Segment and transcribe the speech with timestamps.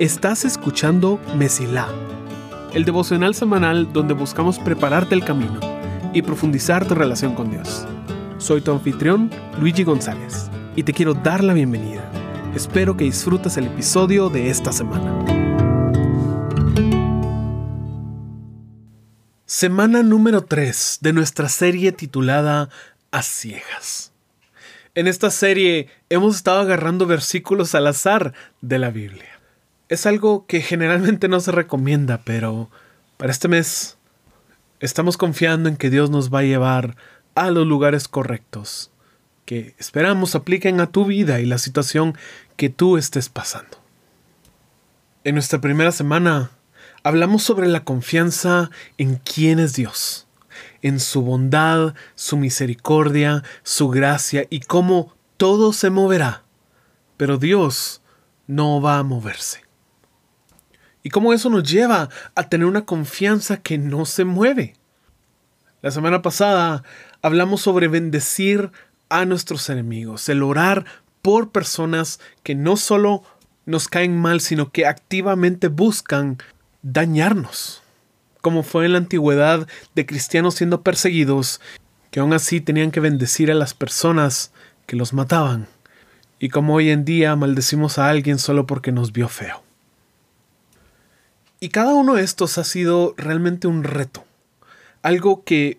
[0.00, 1.86] Estás escuchando Mesilá,
[2.72, 5.60] el devocional semanal donde buscamos prepararte el camino
[6.14, 7.86] y profundizar tu relación con Dios.
[8.38, 9.30] Soy tu anfitrión,
[9.60, 12.10] Luigi González, y te quiero dar la bienvenida.
[12.54, 15.22] Espero que disfrutes el episodio de esta semana.
[19.44, 22.70] Semana número 3 de nuestra serie titulada
[23.12, 23.22] A.
[24.96, 29.38] En esta serie hemos estado agarrando versículos al azar de la Biblia.
[29.88, 32.70] Es algo que generalmente no se recomienda, pero
[33.16, 33.98] para este mes
[34.80, 36.96] estamos confiando en que Dios nos va a llevar
[37.36, 38.90] a los lugares correctos,
[39.44, 42.18] que esperamos apliquen a tu vida y la situación
[42.56, 43.78] que tú estés pasando.
[45.22, 46.50] En nuestra primera semana
[47.04, 50.26] hablamos sobre la confianza en quién es Dios,
[50.82, 56.42] en su bondad, su misericordia, su gracia y cómo todo se moverá,
[57.16, 58.02] pero Dios
[58.46, 59.62] no va a moverse.
[61.02, 64.74] Y cómo eso nos lleva a tener una confianza que no se mueve.
[65.82, 66.84] La semana pasada
[67.22, 68.70] hablamos sobre bendecir
[69.08, 70.84] a nuestros enemigos, el orar
[71.22, 73.22] por personas que no solo
[73.66, 76.38] nos caen mal, sino que activamente buscan
[76.82, 77.82] dañarnos,
[78.40, 81.60] como fue en la antigüedad de cristianos siendo perseguidos,
[82.10, 84.52] que aún así tenían que bendecir a las personas
[84.86, 85.68] que los mataban,
[86.38, 89.62] y como hoy en día maldecimos a alguien solo porque nos vio feo.
[91.60, 94.24] Y cada uno de estos ha sido realmente un reto,
[95.02, 95.78] algo que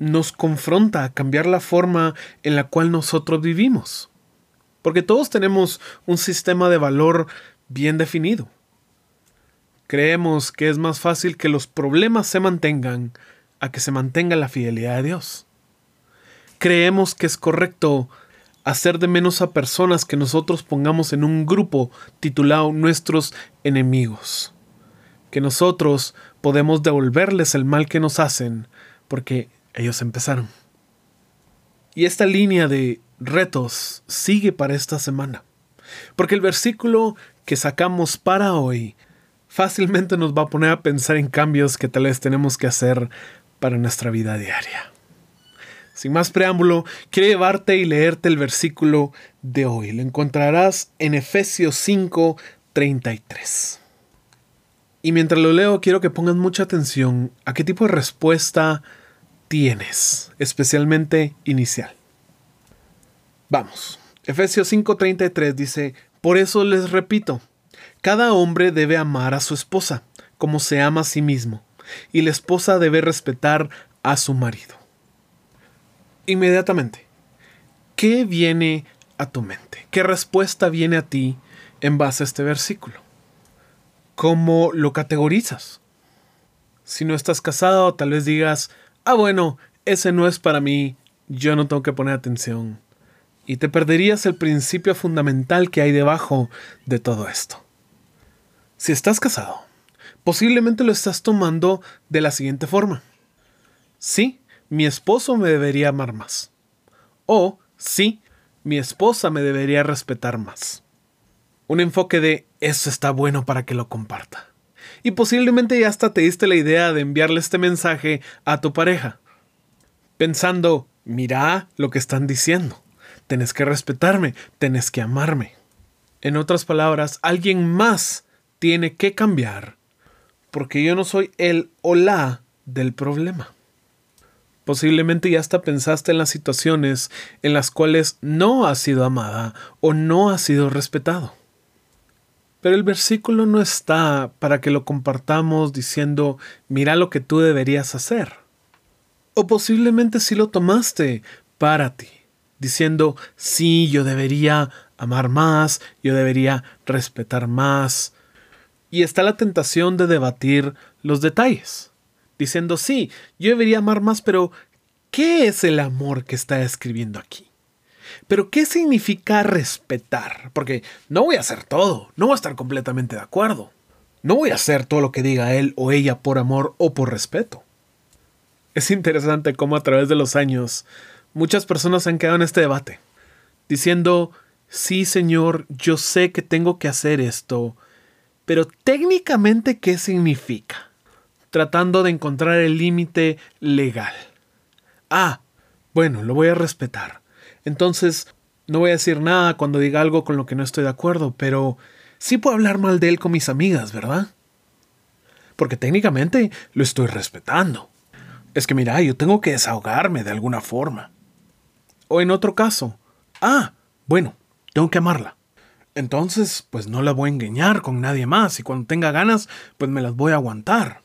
[0.00, 4.10] nos confronta a cambiar la forma en la cual nosotros vivimos.
[4.82, 7.26] Porque todos tenemos un sistema de valor
[7.68, 8.48] bien definido.
[9.90, 13.10] Creemos que es más fácil que los problemas se mantengan
[13.58, 15.48] a que se mantenga la fidelidad de Dios.
[16.58, 18.08] Creemos que es correcto
[18.62, 24.54] hacer de menos a personas que nosotros pongamos en un grupo titulado nuestros enemigos
[25.32, 28.68] que nosotros podemos devolverles el mal que nos hacen
[29.08, 30.46] porque ellos empezaron.
[31.96, 35.42] Y esta línea de retos sigue para esta semana,
[36.14, 38.94] porque el versículo que sacamos para hoy
[39.50, 43.10] fácilmente nos va a poner a pensar en cambios que tal vez tenemos que hacer
[43.58, 44.92] para nuestra vida diaria.
[45.92, 49.12] Sin más preámbulo, quiero llevarte y leerte el versículo
[49.42, 49.90] de hoy.
[49.92, 52.38] Lo encontrarás en Efesios 5,
[52.72, 53.80] 33.
[55.02, 58.82] Y mientras lo leo, quiero que pongan mucha atención a qué tipo de respuesta
[59.48, 61.92] tienes, especialmente inicial.
[63.48, 63.98] Vamos.
[64.24, 67.40] Efesios 5:33 dice, Por eso les repito,
[68.00, 70.02] cada hombre debe amar a su esposa,
[70.38, 71.62] como se ama a sí mismo,
[72.12, 73.70] y la esposa debe respetar
[74.02, 74.74] a su marido.
[76.26, 77.06] Inmediatamente,
[77.96, 78.84] ¿qué viene
[79.18, 79.86] a tu mente?
[79.90, 81.36] ¿Qué respuesta viene a ti
[81.80, 83.00] en base a este versículo?
[84.20, 85.80] cómo lo categorizas.
[86.84, 88.70] Si no estás casado, tal vez digas,
[89.06, 90.94] ah, bueno, ese no es para mí,
[91.28, 92.80] yo no tengo que poner atención.
[93.46, 96.50] Y te perderías el principio fundamental que hay debajo
[96.84, 97.64] de todo esto.
[98.80, 99.60] Si estás casado,
[100.24, 103.02] posiblemente lo estás tomando de la siguiente forma.
[103.98, 106.50] Sí, mi esposo me debería amar más.
[107.26, 108.22] O sí,
[108.64, 110.82] mi esposa me debería respetar más.
[111.66, 114.48] Un enfoque de eso está bueno para que lo comparta.
[115.02, 119.20] Y posiblemente ya hasta te diste la idea de enviarle este mensaje a tu pareja.
[120.16, 122.82] Pensando, mira lo que están diciendo.
[123.26, 125.52] Tenés que respetarme, tenés que amarme.
[126.22, 128.24] En otras palabras, alguien más
[128.60, 129.80] tiene que cambiar
[130.50, 133.52] porque yo no soy el o la del problema.
[134.64, 137.10] Posiblemente ya hasta pensaste en las situaciones
[137.42, 141.34] en las cuales no has sido amada o no has sido respetado.
[142.60, 146.38] Pero el versículo no está para que lo compartamos diciendo,
[146.68, 148.34] mira lo que tú deberías hacer.
[149.34, 151.22] O posiblemente sí lo tomaste
[151.56, 152.08] para ti,
[152.58, 158.12] diciendo, sí, yo debería amar más, yo debería respetar más.
[158.90, 161.90] Y está la tentación de debatir los detalles,
[162.38, 164.50] diciendo, sí, yo debería amar más, pero
[165.10, 167.46] ¿qué es el amor que está escribiendo aquí?
[168.26, 170.50] Pero ¿qué significa respetar?
[170.52, 173.70] Porque no voy a hacer todo, no voy a estar completamente de acuerdo.
[174.22, 177.10] No voy a hacer todo lo que diga él o ella por amor o por
[177.10, 177.62] respeto.
[178.74, 180.84] Es interesante cómo a través de los años
[181.32, 183.00] muchas personas han quedado en este debate,
[183.68, 184.30] diciendo,
[184.68, 187.76] sí señor, yo sé que tengo que hacer esto,
[188.50, 190.90] pero técnicamente, ¿qué significa?
[191.50, 194.12] Tratando de encontrar el límite legal.
[195.08, 195.42] Ah,
[195.94, 197.20] bueno, lo voy a respetar.
[197.64, 198.26] Entonces,
[198.66, 201.32] No voy a decir nada cuando diga algo con lo que no estoy de acuerdo,
[201.36, 201.78] pero
[202.18, 204.34] sí puedo hablar mal de él con mis amigas, ¿verdad?
[205.54, 207.88] Porque técnicamente lo estoy respetando.
[208.54, 211.12] Es que mira, yo tengo que desahogarme de alguna forma.
[212.08, 212.98] O en otro caso,
[213.40, 213.74] ah,
[214.06, 214.34] bueno,
[214.72, 215.36] tengo que amarla.
[215.94, 219.90] Entonces, pues no la voy a engañar con nadie más y cuando tenga ganas, pues
[219.90, 221.02] me las voy a aguantar.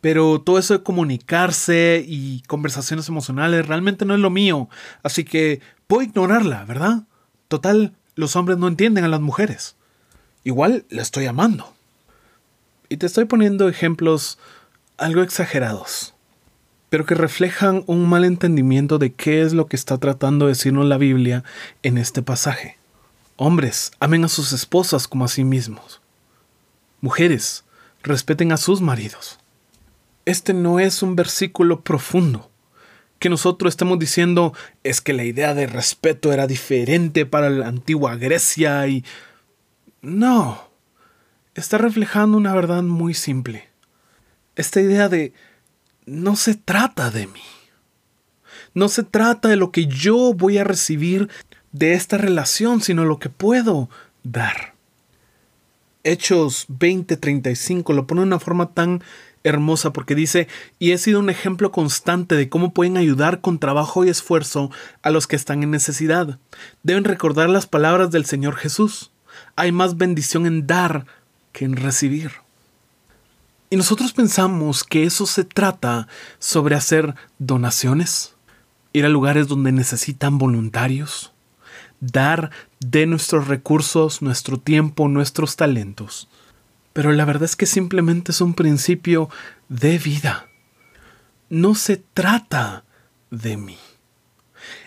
[0.00, 4.68] Pero todo eso de comunicarse y conversaciones emocionales realmente no es lo mío,
[5.02, 7.02] así que puedo ignorarla, ¿verdad?
[7.48, 9.76] Total, los hombres no entienden a las mujeres.
[10.44, 11.74] Igual la estoy amando.
[12.88, 14.38] Y te estoy poniendo ejemplos
[14.96, 16.14] algo exagerados,
[16.88, 20.86] pero que reflejan un mal entendimiento de qué es lo que está tratando de decirnos
[20.86, 21.42] la Biblia
[21.82, 22.78] en este pasaje.
[23.36, 26.00] Hombres, amen a sus esposas como a sí mismos.
[27.02, 27.64] Mujeres,
[28.02, 29.38] respeten a sus maridos.
[30.24, 32.50] Este no es un versículo profundo.
[33.18, 34.54] Que nosotros estemos diciendo
[34.84, 39.04] es que la idea de respeto era diferente para la antigua Grecia y...
[40.00, 40.70] No.
[41.54, 43.68] Está reflejando una verdad muy simple.
[44.56, 45.34] Esta idea de
[46.06, 47.42] no se trata de mí.
[48.72, 51.28] No se trata de lo que yo voy a recibir
[51.78, 53.88] de esta relación, sino lo que puedo
[54.22, 54.74] dar.
[56.04, 59.02] Hechos 20:35 lo pone de una forma tan
[59.44, 64.04] hermosa porque dice, y he sido un ejemplo constante de cómo pueden ayudar con trabajo
[64.04, 64.70] y esfuerzo
[65.02, 66.38] a los que están en necesidad.
[66.82, 69.12] Deben recordar las palabras del Señor Jesús.
[69.54, 71.06] Hay más bendición en dar
[71.52, 72.32] que en recibir.
[73.68, 76.08] Y nosotros pensamos que eso se trata
[76.38, 78.34] sobre hacer donaciones,
[78.92, 81.32] ir a lugares donde necesitan voluntarios,
[82.00, 82.50] dar
[82.80, 86.28] de nuestros recursos, nuestro tiempo, nuestros talentos.
[86.92, 89.28] Pero la verdad es que simplemente es un principio
[89.68, 90.48] de vida.
[91.48, 92.84] No se trata
[93.30, 93.78] de mí.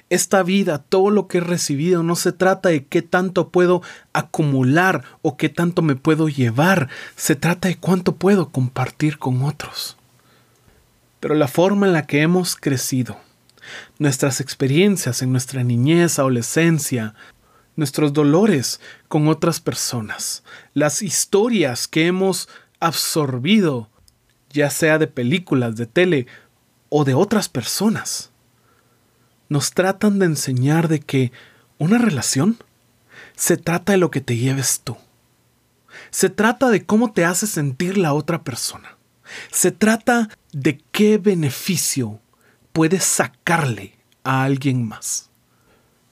[0.09, 5.03] Esta vida, todo lo que he recibido, no se trata de qué tanto puedo acumular
[5.21, 6.89] o qué tanto me puedo llevar.
[7.15, 9.97] Se trata de cuánto puedo compartir con otros.
[11.19, 13.19] Pero la forma en la que hemos crecido,
[13.97, 17.15] nuestras experiencias en nuestra niñez, adolescencia,
[17.75, 20.43] nuestros dolores con otras personas,
[20.73, 22.49] las historias que hemos
[22.79, 23.89] absorbido,
[24.51, 26.27] ya sea de películas, de tele
[26.89, 28.31] o de otras personas,
[29.47, 31.31] nos tratan de enseñar de que
[31.77, 32.57] una relación
[33.35, 34.97] se trata de lo que te lleves tú.
[36.11, 38.97] Se trata de cómo te hace sentir la otra persona.
[39.51, 42.19] Se trata de qué beneficio
[42.79, 43.91] puedes sacarle
[44.23, 45.29] a alguien más.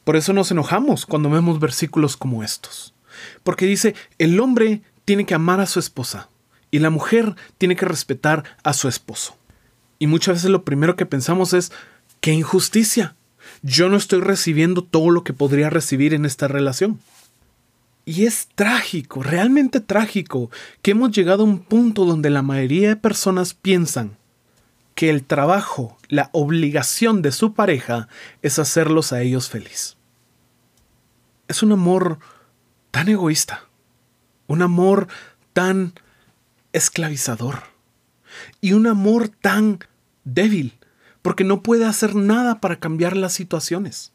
[0.03, 2.93] Por eso nos enojamos cuando vemos versículos como estos.
[3.45, 6.27] Porque dice, el hombre tiene que amar a su esposa
[6.69, 9.37] y la mujer tiene que respetar a su esposo.
[9.97, 11.71] Y muchas veces lo primero que pensamos es,
[12.19, 13.15] qué injusticia.
[13.61, 16.99] Yo no estoy recibiendo todo lo que podría recibir en esta relación.
[18.03, 22.97] Y es trágico, realmente trágico, que hemos llegado a un punto donde la mayoría de
[22.97, 24.17] personas piensan
[24.97, 28.07] que el trabajo, la obligación de su pareja
[28.41, 29.95] es hacerlos a ellos feliz.
[31.47, 32.17] Es un amor
[32.89, 33.65] tan egoísta,
[34.47, 35.07] un amor
[35.53, 35.93] tan
[36.73, 37.59] esclavizador
[38.59, 39.77] y un amor tan
[40.23, 40.79] débil,
[41.21, 44.13] porque no puede hacer nada para cambiar las situaciones.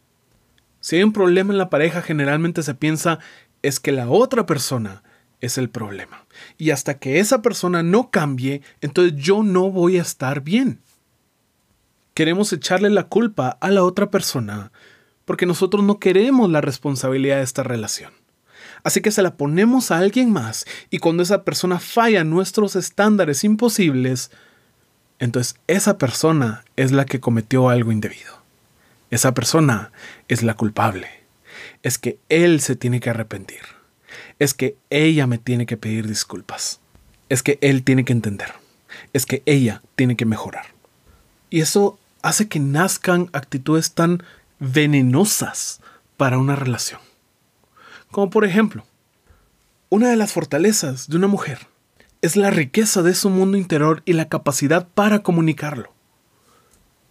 [0.80, 3.20] Si hay un problema en la pareja, generalmente se piensa
[3.62, 5.04] es que la otra persona
[5.42, 6.24] es el problema.
[6.56, 10.78] Y hasta que esa persona no cambie, entonces yo no voy a estar bien.
[12.14, 14.72] Queremos echarle la culpa a la otra persona
[15.24, 18.12] porque nosotros no queremos la responsabilidad de esta relación.
[18.84, 23.44] Así que se la ponemos a alguien más y cuando esa persona falla nuestros estándares
[23.44, 24.30] imposibles,
[25.18, 28.42] entonces esa persona es la que cometió algo indebido.
[29.10, 29.92] Esa persona
[30.28, 31.08] es la culpable.
[31.82, 33.81] Es que él se tiene que arrepentir
[34.42, 36.80] es que ella me tiene que pedir disculpas.
[37.28, 38.52] Es que él tiene que entender.
[39.12, 40.66] Es que ella tiene que mejorar.
[41.48, 44.24] Y eso hace que nazcan actitudes tan
[44.58, 45.80] venenosas
[46.16, 47.00] para una relación.
[48.10, 48.84] Como por ejemplo,
[49.90, 51.68] una de las fortalezas de una mujer
[52.20, 55.92] es la riqueza de su mundo interior y la capacidad para comunicarlo.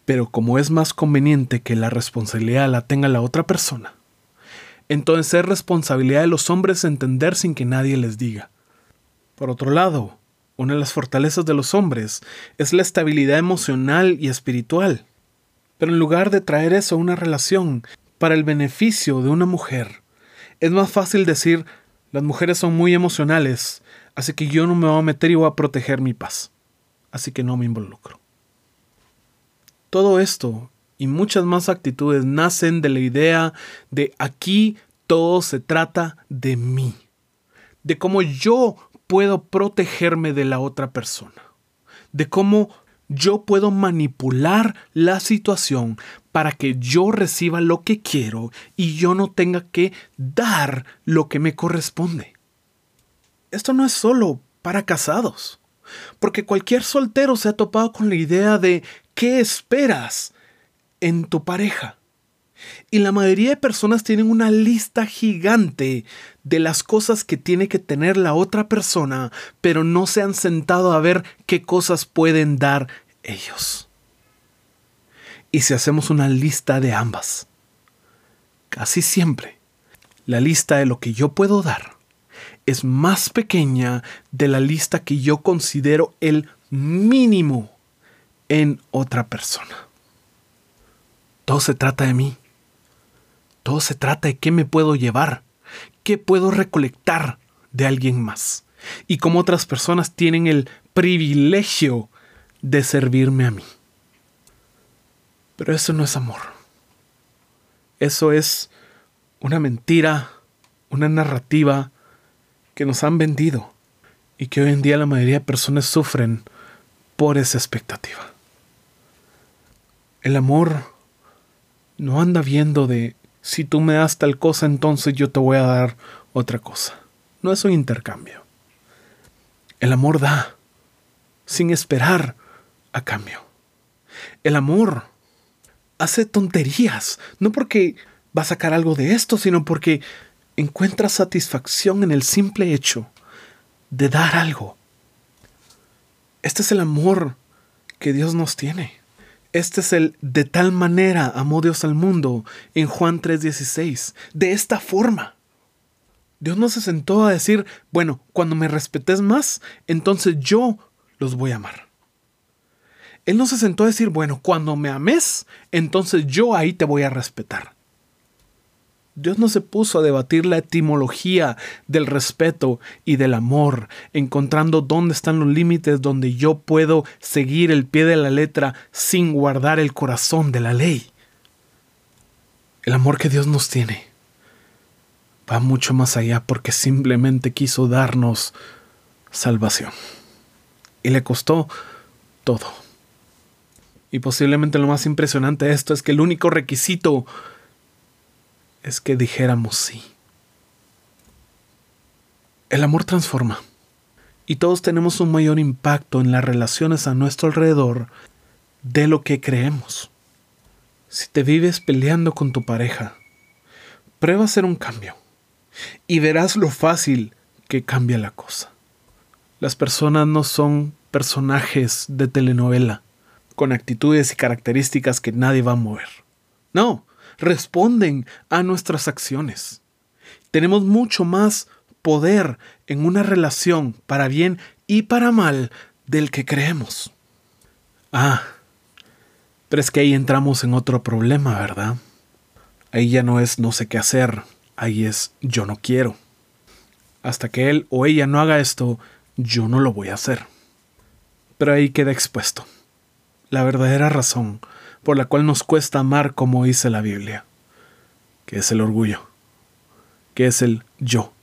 [0.04, 3.96] Pero como es más conveniente que la responsabilidad la tenga la otra persona,
[4.92, 8.50] entonces es responsabilidad de los hombres entender sin que nadie les diga.
[9.36, 10.18] Por otro lado,
[10.58, 12.22] una de las fortalezas de los hombres
[12.58, 15.06] es la estabilidad emocional y espiritual.
[15.78, 17.84] Pero en lugar de traer eso a una relación
[18.18, 20.04] para el beneficio de una mujer,
[20.60, 21.66] es más fácil decir,
[22.12, 23.84] las mujeres son muy emocionales,
[24.14, 26.52] así que yo no me voy a meter y voy a proteger mi paz.
[27.12, 28.20] Así que no me involucro.
[29.90, 30.70] Todo esto
[31.02, 33.54] y muchas más actitudes nacen de la idea
[33.90, 34.78] de aquí
[35.08, 36.94] todo se trata de mí,
[37.82, 38.76] de cómo yo
[39.08, 41.42] puedo protegerme de la otra persona,
[42.12, 42.70] de cómo
[43.08, 45.98] yo puedo manipular la situación
[46.32, 51.40] para que yo reciba lo que quiero y yo no tenga que dar lo que
[51.40, 52.34] me corresponde.
[53.50, 55.60] Esto no es solo para casados,
[56.20, 58.84] porque cualquier soltero se ha topado con la idea de
[59.16, 60.36] ¿qué esperas
[61.02, 61.98] en tu pareja?
[62.92, 66.06] Y la mayoría de personas tienen una lista gigante
[66.44, 69.32] de las cosas que tiene que tener la otra persona,
[69.62, 72.88] pero no se han sentado a ver qué cosas pueden dar
[73.24, 73.90] ellos.
[75.52, 77.48] Y si hacemos una lista de ambas,
[78.70, 79.58] casi siempre
[80.26, 81.98] la lista de lo que yo puedo dar
[82.66, 87.72] es más pequeña de la lista que yo considero el mínimo
[88.50, 89.91] en otra persona.
[91.46, 92.38] Todo se trata de mí.
[93.64, 95.44] Todo se trata de qué me puedo llevar,
[96.04, 97.38] qué puedo recolectar
[97.72, 98.66] de alguien más
[99.08, 102.10] y cómo otras personas tienen el privilegio
[102.62, 103.64] de servirme a mí.
[105.56, 106.42] Pero eso no es amor.
[108.00, 108.72] Eso es
[109.40, 110.32] una mentira,
[110.90, 111.92] una narrativa
[112.74, 113.72] que nos han vendido
[114.38, 116.44] y que hoy en día la mayoría de personas sufren
[117.16, 118.32] por esa expectativa.
[120.24, 120.84] El amor
[122.02, 125.62] no anda viendo de si tú me das tal cosa, entonces yo te voy a
[125.62, 125.98] dar
[126.34, 127.00] otra cosa.
[127.44, 128.44] No es un intercambio.
[129.80, 130.56] El amor da,
[131.46, 132.36] sin esperar
[132.92, 133.44] a cambio.
[134.44, 135.04] El amor
[136.00, 137.96] hace tonterías, no porque
[138.36, 140.02] va a sacar algo de esto, sino porque
[140.58, 143.12] encuentra satisfacción en el simple hecho
[143.92, 144.76] de dar algo.
[146.42, 147.36] Este es el amor
[148.00, 149.01] que Dios nos tiene.
[149.54, 154.16] Este es el de tal manera amó Dios al mundo en Juan 3:16.
[154.34, 155.36] De esta forma.
[156.40, 160.78] Dios no se sentó a decir, bueno, cuando me respetes más, entonces yo
[161.20, 161.88] los voy a amar.
[163.28, 167.04] Él no se sentó a decir, bueno, cuando me ames, entonces yo ahí te voy
[167.04, 167.76] a respetar.
[169.16, 175.14] Dios no se puso a debatir la etimología del respeto y del amor, encontrando dónde
[175.14, 179.94] están los límites donde yo puedo seguir el pie de la letra sin guardar el
[179.94, 181.12] corazón de la ley.
[182.84, 184.12] El amor que Dios nos tiene
[185.52, 188.54] va mucho más allá porque simplemente quiso darnos
[189.32, 189.92] salvación.
[191.04, 191.68] Y le costó
[192.44, 192.68] todo.
[194.12, 197.26] Y posiblemente lo más impresionante de esto es que el único requisito
[198.84, 200.04] es que dijéramos sí.
[202.70, 203.60] El amor transforma.
[204.46, 208.08] Y todos tenemos un mayor impacto en las relaciones a nuestro alrededor
[208.82, 210.10] de lo que creemos.
[211.10, 213.16] Si te vives peleando con tu pareja,
[214.20, 215.16] prueba a hacer un cambio
[216.08, 217.36] y verás lo fácil
[217.68, 218.72] que cambia la cosa.
[219.60, 223.04] Las personas no son personajes de telenovela
[223.56, 226.08] con actitudes y características que nadie va a mover.
[226.74, 227.06] No,
[227.38, 229.82] responden a nuestras acciones.
[230.52, 231.68] Tenemos mucho más
[232.02, 232.58] poder
[232.88, 235.72] en una relación para bien y para mal
[236.08, 237.12] del que creemos.
[238.12, 238.44] Ah,
[239.70, 241.96] pero es que ahí entramos en otro problema, ¿verdad?
[242.92, 244.44] Ahí ya no es no sé qué hacer,
[244.76, 246.16] ahí es yo no quiero.
[247.24, 249.00] Hasta que él o ella no haga esto,
[249.38, 250.46] yo no lo voy a hacer.
[251.58, 252.66] Pero ahí queda expuesto
[253.52, 254.62] la verdadera razón
[255.04, 257.46] por la cual nos cuesta amar como dice la Biblia,
[258.46, 259.28] que es el orgullo,
[260.34, 261.34] que es el yo.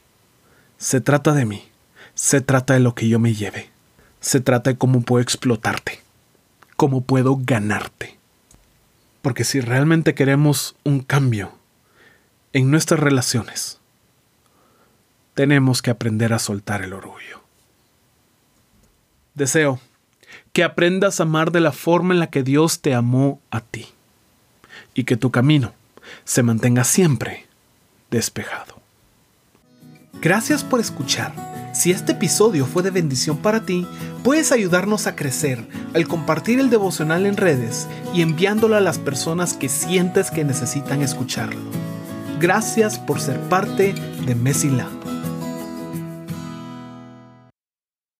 [0.78, 1.68] Se trata de mí,
[2.14, 3.70] se trata de lo que yo me lleve,
[4.20, 6.00] se trata de cómo puedo explotarte,
[6.76, 8.16] cómo puedo ganarte.
[9.22, 11.52] Porque si realmente queremos un cambio
[12.52, 13.78] en nuestras relaciones,
[15.34, 17.42] tenemos que aprender a soltar el orgullo.
[19.34, 19.80] Deseo
[20.52, 23.86] que aprendas a amar de la forma en la que Dios te amó a ti
[24.94, 25.72] y que tu camino
[26.24, 27.46] se mantenga siempre
[28.10, 28.78] despejado.
[30.20, 31.32] Gracias por escuchar.
[31.72, 33.86] Si este episodio fue de bendición para ti,
[34.24, 35.64] puedes ayudarnos a crecer
[35.94, 41.02] al compartir el devocional en redes y enviándolo a las personas que sientes que necesitan
[41.02, 41.60] escucharlo.
[42.40, 43.94] Gracias por ser parte
[44.26, 44.88] de Mesila.